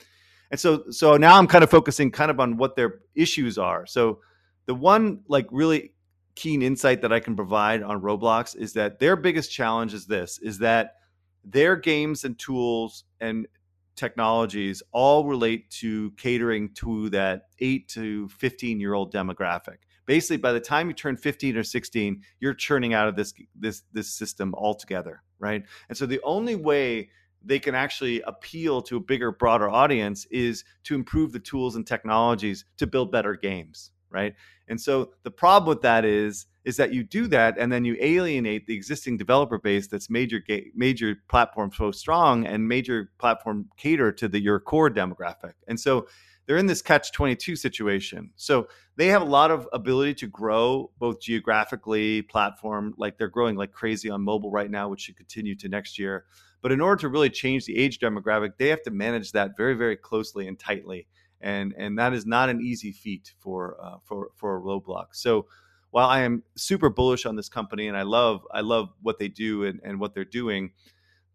and 0.52 0.60
so 0.60 0.90
so 0.90 1.16
now 1.16 1.38
I'm 1.38 1.48
kind 1.48 1.64
of 1.64 1.70
focusing 1.70 2.12
kind 2.12 2.30
of 2.30 2.40
on 2.40 2.58
what 2.58 2.76
their 2.76 3.00
issues 3.16 3.58
are. 3.58 3.86
So 3.86 4.20
the 4.66 4.76
one 4.76 5.22
like 5.28 5.48
really 5.52 5.93
keen 6.36 6.62
insight 6.62 7.02
that 7.02 7.14
I 7.14 7.20
can 7.20 7.36
provide 7.36 7.84
on 7.84 8.02
Roblox 8.02 8.56
is 8.56 8.74
that 8.74 9.00
their 9.00 9.16
biggest 9.16 9.52
challenge 9.52 9.94
is 9.94 10.06
this 10.06 10.40
is 10.40 10.60
that 10.60 10.96
their 11.44 11.76
games 11.76 12.24
and 12.24 12.38
tools 12.40 13.04
and 13.20 13.48
technologies 13.96 14.82
all 14.92 15.26
relate 15.26 15.70
to 15.70 16.12
catering 16.12 16.74
to 16.74 17.10
that 17.12 17.44
8 17.60 17.88
to 17.90 18.28
15 18.30 18.80
year 18.80 18.94
old 18.94 19.14
demographic. 19.14 19.78
Basically 20.06 20.38
by 20.38 20.52
the 20.52 20.60
time 20.60 20.88
you 20.88 20.94
turn 20.94 21.16
15 21.16 21.58
or 21.58 21.64
16, 21.64 22.22
you're 22.40 22.54
churning 22.54 22.94
out 22.94 23.08
of 23.08 23.16
this 23.16 23.34
this 23.56 23.84
this 23.94 24.10
system 24.10 24.54
altogether, 24.56 25.22
right? 25.40 25.64
And 25.90 25.98
so 25.98 26.06
the 26.06 26.22
only 26.24 26.56
way 26.56 27.10
they 27.46 27.60
can 27.60 27.76
actually 27.76 28.22
appeal 28.22 28.82
to 28.82 28.98
a 28.98 29.02
bigger, 29.02 29.32
broader 29.32 29.70
audience 29.70 30.26
is 30.32 30.64
to 30.86 30.96
improve 30.96 31.32
the 31.32 31.40
tools 31.40 31.76
and 31.76 31.86
technologies 31.86 32.66
to 32.78 32.88
build 32.88 33.12
better 33.12 33.36
games, 33.36 33.92
right? 34.14 34.34
And 34.68 34.80
so 34.80 35.12
the 35.24 35.32
problem 35.32 35.70
with 35.70 35.82
that 35.82 36.06
is 36.06 36.46
is 36.64 36.78
that 36.78 36.94
you 36.94 37.04
do 37.04 37.28
that 37.28 37.58
and 37.58 37.70
then 37.72 37.84
you 37.84 37.98
alienate 38.00 38.66
the 38.68 38.74
existing 38.74 39.18
developer 39.18 39.58
base 39.58 39.88
that's 39.88 40.10
major 40.10 40.40
ga- 40.40 40.72
major 40.76 41.18
platform 41.28 41.70
so 41.74 41.92
strong 41.92 42.46
and 42.46 42.66
major 42.66 43.12
platform 43.18 43.68
cater 43.76 44.14
to 44.14 44.30
the 44.30 44.42
your 44.42 44.62
core 44.62 44.90
demographic. 44.90 45.54
And 45.68 45.78
so 45.78 46.08
they're 46.46 46.58
in 46.58 46.66
this 46.66 46.82
catch 46.82 47.12
22 47.12 47.56
situation. 47.56 48.32
So 48.36 48.68
they 48.96 49.08
have 49.08 49.22
a 49.22 49.26
lot 49.26 49.52
of 49.52 49.68
ability 49.74 50.14
to 50.16 50.28
grow 50.28 50.92
both 51.00 51.22
geographically, 51.22 52.22
platform, 52.24 52.94
like 52.98 53.18
they're 53.18 53.28
growing 53.28 53.56
like 53.56 53.72
crazy 53.72 54.10
on 54.10 54.22
mobile 54.22 54.52
right 54.52 54.70
now, 54.70 54.90
which 54.90 55.02
should 55.02 55.18
continue 55.18 55.56
to 55.56 55.70
next 55.70 55.98
year. 55.98 56.26
But 56.62 56.72
in 56.72 56.82
order 56.82 57.02
to 57.02 57.10
really 57.10 57.30
change 57.30 57.66
the 57.66 57.78
age 57.78 58.00
demographic, 58.00 58.54
they 58.58 58.70
have 58.70 58.84
to 58.84 58.92
manage 58.92 59.32
that 59.34 59.58
very, 59.58 59.74
very 59.74 59.98
closely 59.98 60.48
and 60.48 60.58
tightly. 60.58 61.08
And, 61.44 61.74
and 61.78 62.00
that 62.00 62.14
is 62.14 62.26
not 62.26 62.50
an 62.50 62.62
easy 62.62 62.92
feat 62.92 63.34
for 63.40 63.78
uh, 63.84 63.98
for 64.04 64.30
for 64.34 64.62
Roblox. 64.62 65.08
So 65.14 65.46
while 65.92 66.10
I 66.10 66.22
am 66.22 66.42
super 66.56 66.90
bullish 66.90 67.26
on 67.26 67.36
this 67.36 67.50
company 67.50 67.88
and 67.88 67.96
I 67.96 68.02
love 68.02 68.48
I 68.52 68.62
love 68.62 68.90
what 69.02 69.20
they 69.20 69.28
do 69.28 69.66
and, 69.66 69.80
and 69.84 70.00
what 70.00 70.16
they're 70.16 70.26
doing, 70.26 70.72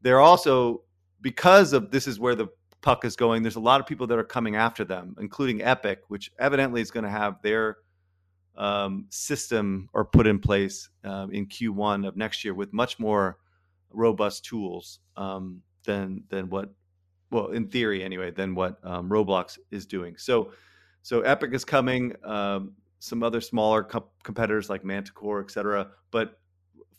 they're 0.03 0.21
also 0.21 0.83
because 1.21 1.73
of 1.73 1.91
this 1.91 2.07
is 2.07 2.19
where 2.19 2.35
the 2.35 2.49
puck 2.81 3.05
is 3.05 3.17
going. 3.17 3.43
There's 3.43 3.57
a 3.57 3.61
lot 3.61 3.81
of 3.81 3.87
people 3.87 4.07
that 4.07 4.19
are 4.19 4.25
coming 4.25 4.57
after 4.57 4.85
them, 4.85 5.15
including 5.21 5.63
Epic, 5.63 6.01
which 6.09 6.31
evidently 6.39 6.81
is 6.81 6.91
going 6.91 7.05
to 7.05 7.11
have 7.11 7.41
their 7.43 7.77
um, 8.57 9.07
system 9.11 9.89
or 9.93 10.05
put 10.05 10.27
in 10.27 10.39
place 10.39 10.89
um, 11.05 11.31
in 11.31 11.47
Q1 11.47 12.07
of 12.07 12.17
next 12.17 12.45
year 12.45 12.55
with 12.55 12.73
much 12.73 12.99
more 12.99 13.39
robust 13.91 14.45
tools 14.45 15.01
um, 15.17 15.63
than 15.85 16.25
than 16.31 16.51
what 16.51 16.71
well 17.31 17.49
in 17.49 17.69
theory 17.69 18.03
anyway 18.03 18.31
than 18.31 18.55
what 18.55 18.79
um, 18.85 19.09
Roblox 19.09 19.59
is 19.71 19.87
doing. 19.87 20.17
So 20.17 20.53
so 21.03 21.21
Epic 21.23 21.55
is 21.55 21.65
coming, 21.65 22.15
um, 22.25 22.73
some 22.99 23.23
other 23.23 23.41
smaller 23.41 23.83
co- 23.85 24.11
competitors 24.25 24.69
like 24.69 24.85
Manticore, 24.85 25.41
et 25.41 25.51
cetera, 25.51 25.89
but 26.11 26.41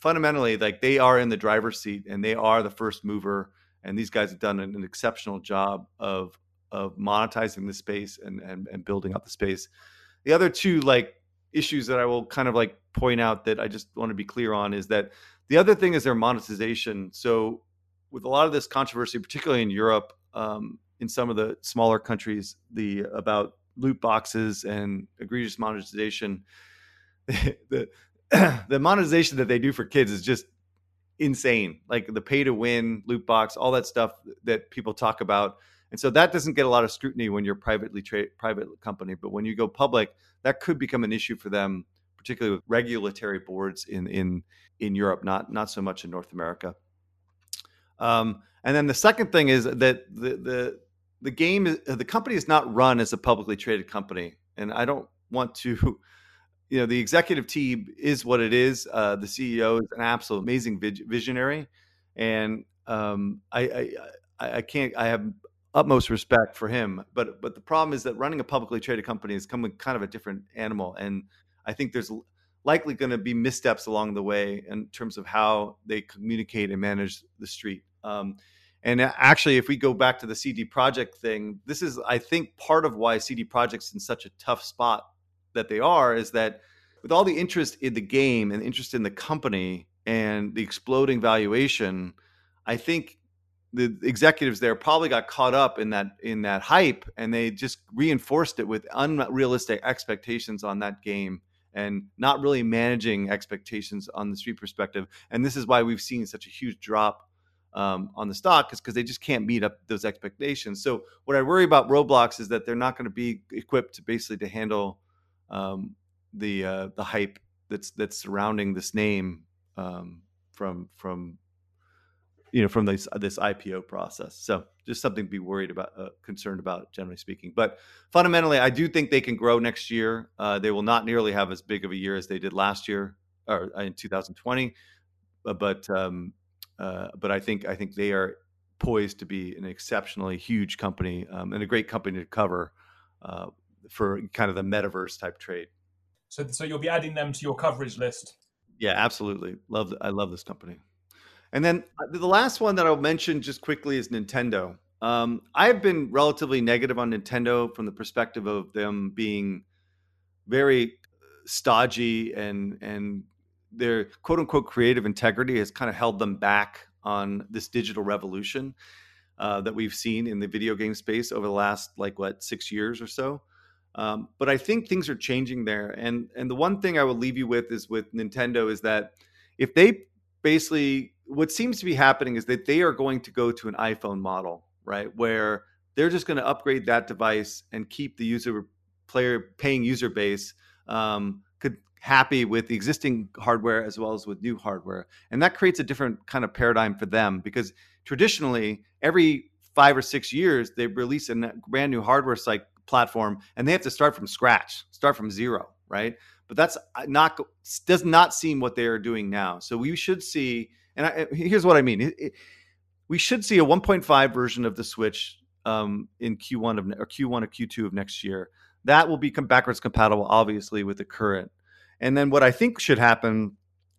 fundamentally 0.00 0.56
like 0.56 0.80
they 0.80 0.98
are 0.98 1.18
in 1.18 1.28
the 1.28 1.36
driver's 1.36 1.80
seat 1.80 2.06
and 2.08 2.24
they 2.24 2.34
are 2.34 2.62
the 2.62 2.70
first 2.70 3.04
mover 3.04 3.52
and 3.84 3.98
these 3.98 4.10
guys 4.10 4.30
have 4.30 4.38
done 4.38 4.60
an, 4.60 4.74
an 4.74 4.84
exceptional 4.84 5.38
job 5.38 5.86
of 5.98 6.38
of 6.72 6.96
monetizing 6.96 7.66
the 7.66 7.74
space 7.74 8.18
and, 8.24 8.40
and 8.40 8.68
and 8.72 8.84
building 8.84 9.14
up 9.14 9.24
the 9.24 9.30
space. 9.30 9.68
The 10.24 10.32
other 10.32 10.48
two 10.48 10.80
like 10.80 11.14
issues 11.52 11.86
that 11.88 11.98
I 11.98 12.04
will 12.04 12.24
kind 12.26 12.48
of 12.48 12.54
like 12.54 12.76
point 12.92 13.20
out 13.20 13.44
that 13.44 13.60
I 13.60 13.68
just 13.68 13.88
want 13.96 14.10
to 14.10 14.14
be 14.14 14.24
clear 14.24 14.52
on 14.52 14.74
is 14.74 14.86
that 14.88 15.10
the 15.48 15.56
other 15.56 15.74
thing 15.74 15.94
is 15.94 16.04
their 16.04 16.14
monetization. 16.14 17.10
So, 17.12 17.62
with 18.10 18.24
a 18.24 18.28
lot 18.28 18.46
of 18.46 18.52
this 18.52 18.66
controversy, 18.66 19.18
particularly 19.18 19.62
in 19.62 19.70
Europe, 19.70 20.12
um, 20.34 20.78
in 21.00 21.08
some 21.08 21.30
of 21.30 21.36
the 21.36 21.56
smaller 21.62 21.98
countries, 21.98 22.56
the 22.72 23.00
about 23.14 23.54
loot 23.76 24.00
boxes 24.00 24.64
and 24.64 25.06
egregious 25.18 25.58
monetization, 25.58 26.44
the 27.26 27.88
the 28.68 28.78
monetization 28.78 29.36
that 29.38 29.48
they 29.48 29.58
do 29.58 29.72
for 29.72 29.84
kids 29.84 30.10
is 30.12 30.22
just 30.22 30.46
insane. 31.18 31.80
Like 31.88 32.12
the 32.12 32.20
pay 32.20 32.44
to 32.44 32.54
win, 32.54 33.02
loot 33.06 33.26
box, 33.26 33.56
all 33.56 33.72
that 33.72 33.86
stuff 33.86 34.12
that 34.44 34.70
people 34.70 34.94
talk 34.94 35.20
about. 35.20 35.56
And 35.90 35.98
so 35.98 36.10
that 36.10 36.30
doesn't 36.30 36.54
get 36.54 36.64
a 36.64 36.68
lot 36.68 36.84
of 36.84 36.92
scrutiny 36.92 37.28
when 37.28 37.44
you're 37.44 37.56
privately 37.56 38.02
tra- 38.02 38.26
private 38.38 38.68
company, 38.80 39.14
but 39.14 39.32
when 39.32 39.44
you 39.44 39.56
go 39.56 39.66
public, 39.66 40.14
that 40.42 40.60
could 40.60 40.78
become 40.78 41.02
an 41.02 41.12
issue 41.12 41.36
for 41.36 41.50
them 41.50 41.84
particularly 42.20 42.56
with 42.56 42.64
regulatory 42.68 43.38
boards 43.38 43.86
in 43.86 44.06
in 44.06 44.42
in 44.78 44.94
Europe, 44.94 45.24
not 45.24 45.50
not 45.50 45.70
so 45.70 45.80
much 45.80 46.04
in 46.04 46.10
North 46.10 46.32
America. 46.32 46.74
Um, 48.00 48.42
and 48.64 48.74
then 48.74 48.86
the 48.86 48.94
second 48.94 49.32
thing 49.32 49.48
is 49.48 49.64
that 49.64 49.76
the 49.76 50.36
the 50.36 50.80
the 51.22 51.30
game 51.30 51.66
is 51.66 51.78
the 51.86 52.04
company 52.04 52.36
is 52.36 52.48
not 52.48 52.72
run 52.74 53.00
as 53.00 53.12
a 53.12 53.18
publicly 53.18 53.56
traded 53.56 53.88
company, 53.88 54.34
and 54.56 54.72
I 54.72 54.84
don't 54.84 55.08
want 55.30 55.54
to. 55.56 55.98
You 56.72 56.78
know, 56.78 56.86
the 56.86 57.00
executive 57.00 57.48
team 57.48 57.88
is 57.98 58.24
what 58.24 58.38
it 58.38 58.52
is. 58.52 58.86
Uh, 58.92 59.16
the 59.16 59.26
CEO 59.26 59.82
is 59.82 59.88
an 59.90 60.02
absolute 60.02 60.38
amazing 60.38 60.78
visionary, 60.78 61.66
and 62.14 62.64
um, 62.86 63.40
I, 63.50 63.60
I 63.60 63.90
I 64.38 64.62
can't. 64.62 64.96
I 64.96 65.08
have 65.08 65.26
utmost 65.74 66.10
respect 66.10 66.56
for 66.56 66.68
him. 66.68 67.04
But 67.12 67.42
but 67.42 67.56
the 67.56 67.60
problem 67.60 67.92
is 67.92 68.04
that 68.04 68.14
running 68.14 68.38
a 68.38 68.44
publicly 68.44 68.78
traded 68.78 69.04
company 69.04 69.34
is 69.34 69.46
coming 69.46 69.72
kind 69.72 69.96
of 69.96 70.02
a 70.02 70.06
different 70.06 70.42
animal, 70.54 70.94
and 70.94 71.24
I 71.66 71.72
think 71.72 71.92
there's 71.92 72.12
likely 72.64 72.94
going 72.94 73.10
to 73.10 73.18
be 73.18 73.34
missteps 73.34 73.86
along 73.86 74.14
the 74.14 74.22
way 74.22 74.62
in 74.68 74.86
terms 74.88 75.16
of 75.16 75.26
how 75.26 75.76
they 75.86 76.02
communicate 76.02 76.70
and 76.70 76.80
manage 76.80 77.24
the 77.38 77.46
street. 77.46 77.82
Um, 78.04 78.36
and 78.82 79.00
actually, 79.00 79.58
if 79.58 79.68
we 79.68 79.76
go 79.76 79.92
back 79.92 80.18
to 80.20 80.26
the 80.26 80.34
CD 80.34 80.64
Projekt 80.64 81.14
thing, 81.16 81.60
this 81.66 81.82
is, 81.82 81.98
I 82.06 82.18
think, 82.18 82.56
part 82.56 82.86
of 82.86 82.96
why 82.96 83.18
CD 83.18 83.44
Projekt's 83.44 83.92
in 83.92 84.00
such 84.00 84.24
a 84.24 84.30
tough 84.38 84.62
spot 84.62 85.04
that 85.54 85.68
they 85.68 85.80
are 85.80 86.14
is 86.14 86.30
that 86.30 86.60
with 87.02 87.12
all 87.12 87.24
the 87.24 87.36
interest 87.36 87.76
in 87.82 87.94
the 87.94 88.00
game 88.00 88.52
and 88.52 88.62
interest 88.62 88.94
in 88.94 89.02
the 89.02 89.10
company 89.10 89.86
and 90.06 90.54
the 90.54 90.62
exploding 90.62 91.20
valuation, 91.20 92.14
I 92.66 92.76
think 92.76 93.18
the 93.72 93.96
executives 94.02 94.60
there 94.60 94.74
probably 94.74 95.08
got 95.08 95.28
caught 95.28 95.54
up 95.54 95.78
in 95.78 95.90
that 95.90 96.06
in 96.22 96.42
that 96.42 96.60
hype 96.62 97.04
and 97.16 97.32
they 97.32 97.50
just 97.50 97.78
reinforced 97.94 98.58
it 98.58 98.66
with 98.66 98.86
unrealistic 98.92 99.80
expectations 99.84 100.64
on 100.64 100.80
that 100.80 101.02
game 101.02 101.40
and 101.72 102.04
not 102.18 102.40
really 102.40 102.64
managing 102.64 103.30
expectations 103.30 104.08
on 104.12 104.30
the 104.30 104.36
street 104.36 104.56
perspective. 104.56 105.06
And 105.30 105.44
this 105.44 105.56
is 105.56 105.68
why 105.68 105.82
we've 105.82 106.00
seen 106.00 106.26
such 106.26 106.46
a 106.46 106.50
huge 106.50 106.80
drop 106.80 107.29
um, 107.74 108.10
on 108.16 108.28
the 108.28 108.34
stock, 108.34 108.72
is 108.72 108.80
because 108.80 108.94
they 108.94 109.02
just 109.02 109.20
can't 109.20 109.46
meet 109.46 109.62
up 109.62 109.78
those 109.86 110.04
expectations. 110.04 110.82
So 110.82 111.04
what 111.24 111.36
I 111.36 111.42
worry 111.42 111.64
about 111.64 111.88
Roblox 111.88 112.40
is 112.40 112.48
that 112.48 112.66
they're 112.66 112.74
not 112.74 112.96
going 112.96 113.04
to 113.04 113.10
be 113.10 113.42
equipped 113.52 113.94
to 113.96 114.02
basically 114.02 114.38
to 114.38 114.48
handle 114.48 114.98
um, 115.50 115.94
the 116.32 116.64
uh, 116.64 116.88
the 116.96 117.04
hype 117.04 117.38
that's 117.68 117.90
that's 117.92 118.16
surrounding 118.16 118.74
this 118.74 118.94
name 118.94 119.44
um, 119.76 120.22
from 120.52 120.88
from 120.96 121.38
you 122.52 122.62
know 122.62 122.68
from 122.68 122.84
this 122.84 123.08
this 123.16 123.38
IPO 123.38 123.86
process. 123.86 124.34
So 124.34 124.64
just 124.86 125.02
something 125.02 125.24
to 125.24 125.30
be 125.30 125.38
worried 125.38 125.70
about, 125.70 125.92
uh, 125.96 126.08
concerned 126.22 126.58
about, 126.58 126.90
generally 126.92 127.16
speaking. 127.16 127.52
But 127.54 127.78
fundamentally, 128.10 128.58
I 128.58 128.70
do 128.70 128.88
think 128.88 129.10
they 129.10 129.20
can 129.20 129.36
grow 129.36 129.58
next 129.58 129.90
year. 129.90 130.30
Uh, 130.38 130.58
they 130.58 130.72
will 130.72 130.82
not 130.82 131.04
nearly 131.04 131.32
have 131.32 131.52
as 131.52 131.62
big 131.62 131.84
of 131.84 131.92
a 131.92 131.96
year 131.96 132.16
as 132.16 132.26
they 132.26 132.38
did 132.38 132.52
last 132.52 132.88
year 132.88 133.16
or 133.46 133.70
uh, 133.76 133.82
in 133.82 133.94
2020, 133.94 134.74
uh, 135.46 135.54
but 135.54 135.88
um, 135.90 136.32
uh, 136.80 137.08
but 137.18 137.30
I 137.30 137.38
think 137.38 137.66
I 137.66 137.74
think 137.74 137.94
they 137.94 138.12
are 138.12 138.38
poised 138.78 139.18
to 139.18 139.26
be 139.26 139.54
an 139.56 139.64
exceptionally 139.64 140.38
huge 140.38 140.78
company 140.78 141.26
um, 141.30 141.52
and 141.52 141.62
a 141.62 141.66
great 141.66 141.86
company 141.86 142.18
to 142.18 142.24
cover 142.24 142.72
uh, 143.22 143.46
for 143.90 144.20
kind 144.32 144.48
of 144.48 144.56
the 144.56 144.62
metaverse 144.62 145.20
type 145.20 145.38
trade. 145.38 145.68
So, 146.30 146.46
so 146.46 146.64
you'll 146.64 146.78
be 146.78 146.88
adding 146.88 147.14
them 147.14 147.32
to 147.32 147.40
your 147.42 147.54
coverage 147.54 147.98
list. 147.98 148.34
Yeah, 148.78 148.94
absolutely. 148.96 149.56
Love. 149.68 149.92
I 150.00 150.08
love 150.08 150.30
this 150.30 150.42
company. 150.42 150.78
And 151.52 151.64
then 151.64 151.84
uh, 151.98 152.06
the 152.10 152.26
last 152.26 152.60
one 152.60 152.74
that 152.76 152.86
I'll 152.86 152.96
mention 152.96 153.42
just 153.42 153.60
quickly 153.60 153.98
is 153.98 154.08
Nintendo. 154.08 154.78
Um, 155.02 155.42
I've 155.54 155.82
been 155.82 156.10
relatively 156.10 156.60
negative 156.60 156.98
on 156.98 157.10
Nintendo 157.10 157.74
from 157.74 157.86
the 157.86 157.92
perspective 157.92 158.46
of 158.46 158.72
them 158.72 159.10
being 159.14 159.64
very 160.46 160.94
stodgy 161.46 162.32
and 162.34 162.78
and 162.80 163.24
their 163.72 164.06
quote 164.22 164.38
unquote 164.38 164.66
creative 164.66 165.06
integrity 165.06 165.58
has 165.58 165.70
kind 165.70 165.88
of 165.88 165.94
held 165.94 166.18
them 166.18 166.36
back 166.36 166.86
on 167.02 167.46
this 167.50 167.68
digital 167.68 168.02
revolution 168.02 168.74
uh, 169.38 169.60
that 169.62 169.74
we've 169.74 169.94
seen 169.94 170.26
in 170.26 170.38
the 170.38 170.46
video 170.46 170.74
game 170.74 170.94
space 170.94 171.32
over 171.32 171.46
the 171.46 171.52
last 171.52 171.90
like 171.96 172.18
what 172.18 172.42
six 172.42 172.70
years 172.70 173.00
or 173.00 173.06
so. 173.06 173.40
Um, 173.94 174.28
but 174.38 174.48
I 174.48 174.56
think 174.56 174.86
things 174.86 175.08
are 175.08 175.16
changing 175.16 175.64
there, 175.64 175.90
and 175.90 176.28
and 176.36 176.48
the 176.48 176.54
one 176.54 176.80
thing 176.80 176.98
I 176.98 177.04
will 177.04 177.16
leave 177.16 177.36
you 177.36 177.46
with 177.46 177.72
is 177.72 177.88
with 177.88 178.12
Nintendo 178.14 178.70
is 178.70 178.80
that 178.82 179.14
if 179.58 179.74
they 179.74 180.04
basically 180.42 181.14
what 181.26 181.52
seems 181.52 181.78
to 181.78 181.84
be 181.84 181.94
happening 181.94 182.36
is 182.36 182.44
that 182.46 182.66
they 182.66 182.82
are 182.82 182.92
going 182.92 183.20
to 183.20 183.30
go 183.30 183.52
to 183.52 183.68
an 183.68 183.74
iPhone 183.74 184.18
model, 184.18 184.64
right, 184.84 185.14
where 185.16 185.64
they're 185.94 186.10
just 186.10 186.26
going 186.26 186.36
to 186.36 186.46
upgrade 186.46 186.86
that 186.86 187.06
device 187.06 187.62
and 187.72 187.88
keep 187.88 188.16
the 188.16 188.24
user 188.24 188.66
player 189.06 189.52
paying 189.58 189.82
user 189.84 190.08
base 190.08 190.54
um, 190.88 191.42
could 191.60 191.76
happy 192.00 192.44
with 192.44 192.70
existing 192.70 193.28
hardware 193.38 193.84
as 193.84 193.98
well 193.98 194.12
as 194.12 194.26
with 194.26 194.42
new 194.42 194.56
hardware, 194.56 195.06
and 195.30 195.42
that 195.42 195.54
creates 195.54 195.80
a 195.80 195.84
different 195.84 196.26
kind 196.26 196.44
of 196.44 196.52
paradigm 196.52 196.96
for 196.96 197.06
them 197.06 197.40
because 197.40 197.72
traditionally 198.04 198.82
every 199.02 199.50
five 199.74 199.96
or 199.96 200.02
six 200.02 200.32
years 200.32 200.72
they 200.76 200.86
release 200.86 201.28
a 201.28 201.52
brand 201.68 201.90
new 201.90 202.02
hardware 202.02 202.36
site 202.36 202.62
platform 202.86 203.38
and 203.56 203.66
they 203.66 203.72
have 203.72 203.80
to 203.82 203.90
start 203.90 204.16
from 204.16 204.26
scratch, 204.26 204.84
start 204.90 205.16
from 205.16 205.30
zero, 205.30 205.68
right? 205.88 206.16
But 206.48 206.56
that's 206.56 206.76
uh, 206.96 207.06
not 207.06 207.38
does 207.86 208.04
not 208.04 208.34
seem 208.34 208.60
what 208.60 208.74
they 208.74 208.86
are 208.86 208.98
doing 208.98 209.30
now. 209.30 209.60
So 209.60 209.76
we 209.76 209.94
should 209.94 210.22
see, 210.22 210.70
and 210.96 211.06
I, 211.06 211.26
here's 211.32 211.64
what 211.64 211.76
I 211.76 211.82
mean: 211.82 212.00
it, 212.00 212.14
it, 212.18 212.32
we 213.08 213.18
should 213.18 213.44
see 213.44 213.58
a 213.58 213.64
1.5 213.64 214.34
version 214.34 214.64
of 214.64 214.76
the 214.76 214.84
Switch 214.84 215.38
um, 215.64 216.08
in 216.18 216.36
Q1 216.36 216.78
of 216.78 216.86
or 216.98 217.06
Q1 217.06 217.42
or 217.42 217.46
Q2 217.46 217.86
of 217.86 217.92
next 217.92 218.24
year. 218.24 218.50
That 218.84 219.08
will 219.08 219.18
become 219.18 219.46
backwards 219.46 219.78
compatible, 219.78 220.26
obviously, 220.28 220.82
with 220.84 220.98
the 220.98 221.04
current. 221.04 221.50
And 222.00 222.16
then 222.16 222.30
what 222.30 222.42
I 222.42 222.50
think 222.50 222.80
should 222.80 222.98
happen 222.98 223.56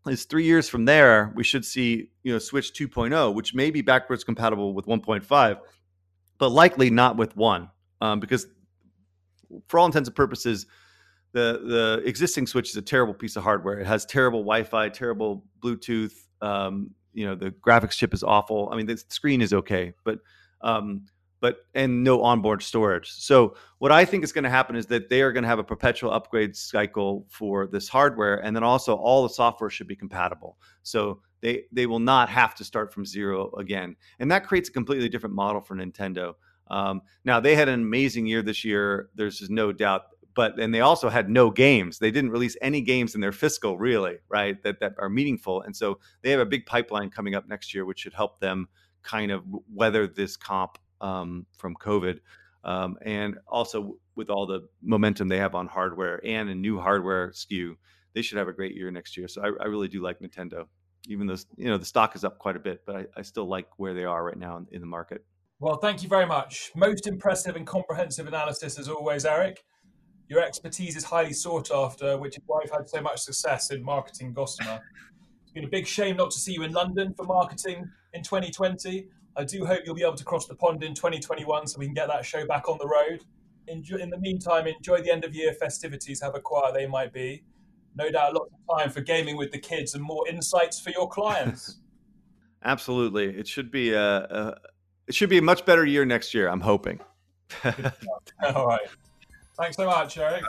is 0.07 0.25
three 0.25 0.45
years 0.45 0.67
from 0.67 0.85
there, 0.85 1.31
we 1.35 1.43
should 1.43 1.63
see 1.63 2.09
you 2.23 2.33
know 2.33 2.39
Switch 2.39 2.73
2.0, 2.73 3.33
which 3.33 3.53
may 3.53 3.69
be 3.71 3.81
backwards 3.81 4.23
compatible 4.23 4.73
with 4.73 4.85
1.5, 4.85 5.59
but 6.37 6.49
likely 6.49 6.89
not 6.89 7.17
with 7.17 7.35
one, 7.35 7.69
um, 8.01 8.19
because 8.19 8.47
for 9.67 9.79
all 9.79 9.85
intents 9.85 10.09
and 10.09 10.15
purposes, 10.15 10.65
the 11.33 11.61
the 11.63 12.07
existing 12.07 12.47
Switch 12.47 12.69
is 12.69 12.77
a 12.77 12.81
terrible 12.81 13.13
piece 13.13 13.35
of 13.35 13.43
hardware. 13.43 13.79
It 13.79 13.87
has 13.87 14.05
terrible 14.05 14.39
Wi-Fi, 14.39 14.89
terrible 14.89 15.45
Bluetooth. 15.59 16.13
Um, 16.41 16.91
you 17.13 17.25
know, 17.25 17.35
the 17.35 17.51
graphics 17.51 17.91
chip 17.91 18.13
is 18.13 18.23
awful. 18.23 18.69
I 18.71 18.77
mean, 18.77 18.87
the 18.87 18.97
screen 19.09 19.41
is 19.41 19.53
okay, 19.53 19.93
but 20.03 20.19
um, 20.61 21.05
but 21.41 21.57
and 21.73 22.03
no 22.03 22.21
onboard 22.21 22.61
storage. 22.61 23.11
So 23.11 23.55
what 23.79 23.91
I 23.91 24.05
think 24.05 24.23
is 24.23 24.31
going 24.31 24.43
to 24.45 24.49
happen 24.49 24.75
is 24.75 24.85
that 24.85 25.09
they 25.09 25.21
are 25.21 25.33
going 25.33 25.43
to 25.43 25.49
have 25.49 25.59
a 25.59 25.63
perpetual 25.63 26.11
upgrade 26.11 26.55
cycle 26.55 27.25
for 27.29 27.67
this 27.67 27.89
hardware, 27.89 28.37
and 28.37 28.55
then 28.55 28.63
also 28.63 28.95
all 28.95 29.23
the 29.23 29.33
software 29.33 29.69
should 29.69 29.87
be 29.87 29.95
compatible. 29.95 30.57
So 30.83 31.19
they 31.41 31.63
they 31.71 31.87
will 31.87 31.99
not 31.99 32.29
have 32.29 32.55
to 32.55 32.63
start 32.63 32.93
from 32.93 33.05
zero 33.05 33.51
again, 33.57 33.95
and 34.19 34.31
that 34.31 34.45
creates 34.45 34.69
a 34.69 34.71
completely 34.71 35.09
different 35.09 35.35
model 35.35 35.59
for 35.59 35.75
Nintendo. 35.75 36.35
Um, 36.69 37.01
now 37.25 37.39
they 37.41 37.55
had 37.55 37.67
an 37.67 37.81
amazing 37.81 38.27
year 38.27 38.41
this 38.43 38.63
year. 38.63 39.09
There's 39.15 39.39
just 39.39 39.51
no 39.51 39.73
doubt. 39.73 40.03
But 40.33 40.57
and 40.59 40.73
they 40.73 40.79
also 40.79 41.09
had 41.09 41.29
no 41.29 41.49
games. 41.51 41.99
They 41.99 42.11
didn't 42.11 42.29
release 42.29 42.55
any 42.61 42.79
games 42.79 43.15
in 43.15 43.21
their 43.21 43.33
fiscal, 43.33 43.77
really, 43.77 44.19
right? 44.29 44.61
That 44.63 44.79
that 44.79 44.93
are 44.97 45.09
meaningful. 45.09 45.63
And 45.63 45.75
so 45.75 45.99
they 46.21 46.31
have 46.31 46.39
a 46.39 46.45
big 46.45 46.65
pipeline 46.65 47.09
coming 47.09 47.35
up 47.35 47.49
next 47.49 47.73
year, 47.73 47.83
which 47.83 47.99
should 47.99 48.13
help 48.13 48.39
them 48.39 48.69
kind 49.03 49.31
of 49.31 49.43
weather 49.73 50.07
this 50.07 50.37
comp 50.37 50.77
um, 51.01 51.45
from 51.57 51.75
COVID. 51.75 52.19
Um, 52.63 52.97
and 53.01 53.37
also 53.47 53.97
with 54.15 54.29
all 54.29 54.45
the 54.45 54.67
momentum 54.81 55.27
they 55.27 55.37
have 55.37 55.55
on 55.55 55.67
hardware 55.67 56.21
and 56.23 56.49
a 56.49 56.55
new 56.55 56.79
hardware 56.79 57.31
SKU, 57.31 57.75
they 58.13 58.21
should 58.21 58.37
have 58.37 58.47
a 58.47 58.53
great 58.53 58.75
year 58.75 58.91
next 58.91 59.17
year. 59.17 59.27
So 59.27 59.41
I, 59.41 59.63
I 59.63 59.67
really 59.67 59.87
do 59.87 60.01
like 60.01 60.19
Nintendo, 60.19 60.65
even 61.07 61.27
though 61.27 61.37
you 61.57 61.69
know 61.69 61.77
the 61.77 61.85
stock 61.85 62.15
is 62.15 62.23
up 62.23 62.37
quite 62.39 62.55
a 62.55 62.59
bit, 62.59 62.81
but 62.85 62.95
I, 62.95 63.05
I 63.17 63.21
still 63.23 63.47
like 63.47 63.67
where 63.77 63.93
they 63.93 64.05
are 64.05 64.23
right 64.23 64.37
now 64.37 64.57
in, 64.57 64.67
in 64.71 64.81
the 64.81 64.87
market. 64.87 65.25
Well, 65.59 65.77
thank 65.77 66.01
you 66.01 66.09
very 66.09 66.25
much. 66.25 66.71
Most 66.75 67.07
impressive 67.07 67.55
and 67.55 67.65
comprehensive 67.67 68.27
analysis 68.27 68.79
as 68.79 68.87
always, 68.87 69.25
Eric. 69.25 69.63
Your 70.27 70.41
expertise 70.41 70.95
is 70.95 71.03
highly 71.03 71.33
sought 71.33 71.71
after, 71.71 72.17
which 72.17 72.37
is 72.37 72.43
why 72.47 72.61
you've 72.63 72.71
had 72.71 72.89
so 72.89 73.01
much 73.01 73.19
success 73.19 73.69
in 73.69 73.83
marketing 73.83 74.33
Gossamer. 74.33 74.79
It's 75.43 75.51
been 75.51 75.65
a 75.65 75.69
big 75.69 75.85
shame 75.85 76.15
not 76.15 76.31
to 76.31 76.39
see 76.39 76.53
you 76.53 76.63
in 76.63 76.71
London 76.71 77.13
for 77.13 77.25
marketing 77.25 77.89
in 78.13 78.23
2020. 78.23 79.07
I 79.35 79.43
do 79.43 79.65
hope 79.65 79.81
you'll 79.85 79.95
be 79.95 80.03
able 80.03 80.15
to 80.15 80.25
cross 80.25 80.47
the 80.47 80.55
pond 80.55 80.83
in 80.83 80.93
2021 80.93 81.67
so 81.67 81.79
we 81.79 81.85
can 81.85 81.93
get 81.93 82.07
that 82.07 82.25
show 82.25 82.45
back 82.45 82.67
on 82.67 82.77
the 82.79 82.87
road. 82.87 83.23
Enjoy, 83.67 83.97
in 83.97 84.09
the 84.09 84.17
meantime, 84.17 84.67
enjoy 84.67 85.01
the 85.01 85.11
end 85.11 85.23
of 85.23 85.33
year 85.33 85.53
festivities, 85.53 86.21
however 86.21 86.39
quiet 86.39 86.73
they 86.73 86.87
might 86.87 87.13
be. 87.13 87.43
No 87.95 88.09
doubt 88.09 88.33
lots 88.33 88.51
of 88.53 88.77
time 88.77 88.89
for 88.89 89.01
gaming 89.01 89.37
with 89.37 89.51
the 89.51 89.59
kids 89.59 89.93
and 89.95 90.03
more 90.03 90.27
insights 90.27 90.79
for 90.79 90.89
your 90.89 91.07
clients. 91.09 91.77
Absolutely. 92.63 93.27
It 93.37 93.47
should 93.47 93.71
be 93.71 93.91
a, 93.91 94.17
a 94.19 94.55
it 95.07 95.15
should 95.15 95.29
be 95.29 95.39
a 95.39 95.41
much 95.41 95.65
better 95.65 95.85
year 95.85 96.05
next 96.05 96.33
year. 96.33 96.47
I'm 96.47 96.61
hoping. 96.61 96.99
All 98.43 98.67
right. 98.67 98.87
Thanks 99.57 99.77
so 99.77 99.85
much, 99.85 100.17
Eric. 100.17 100.43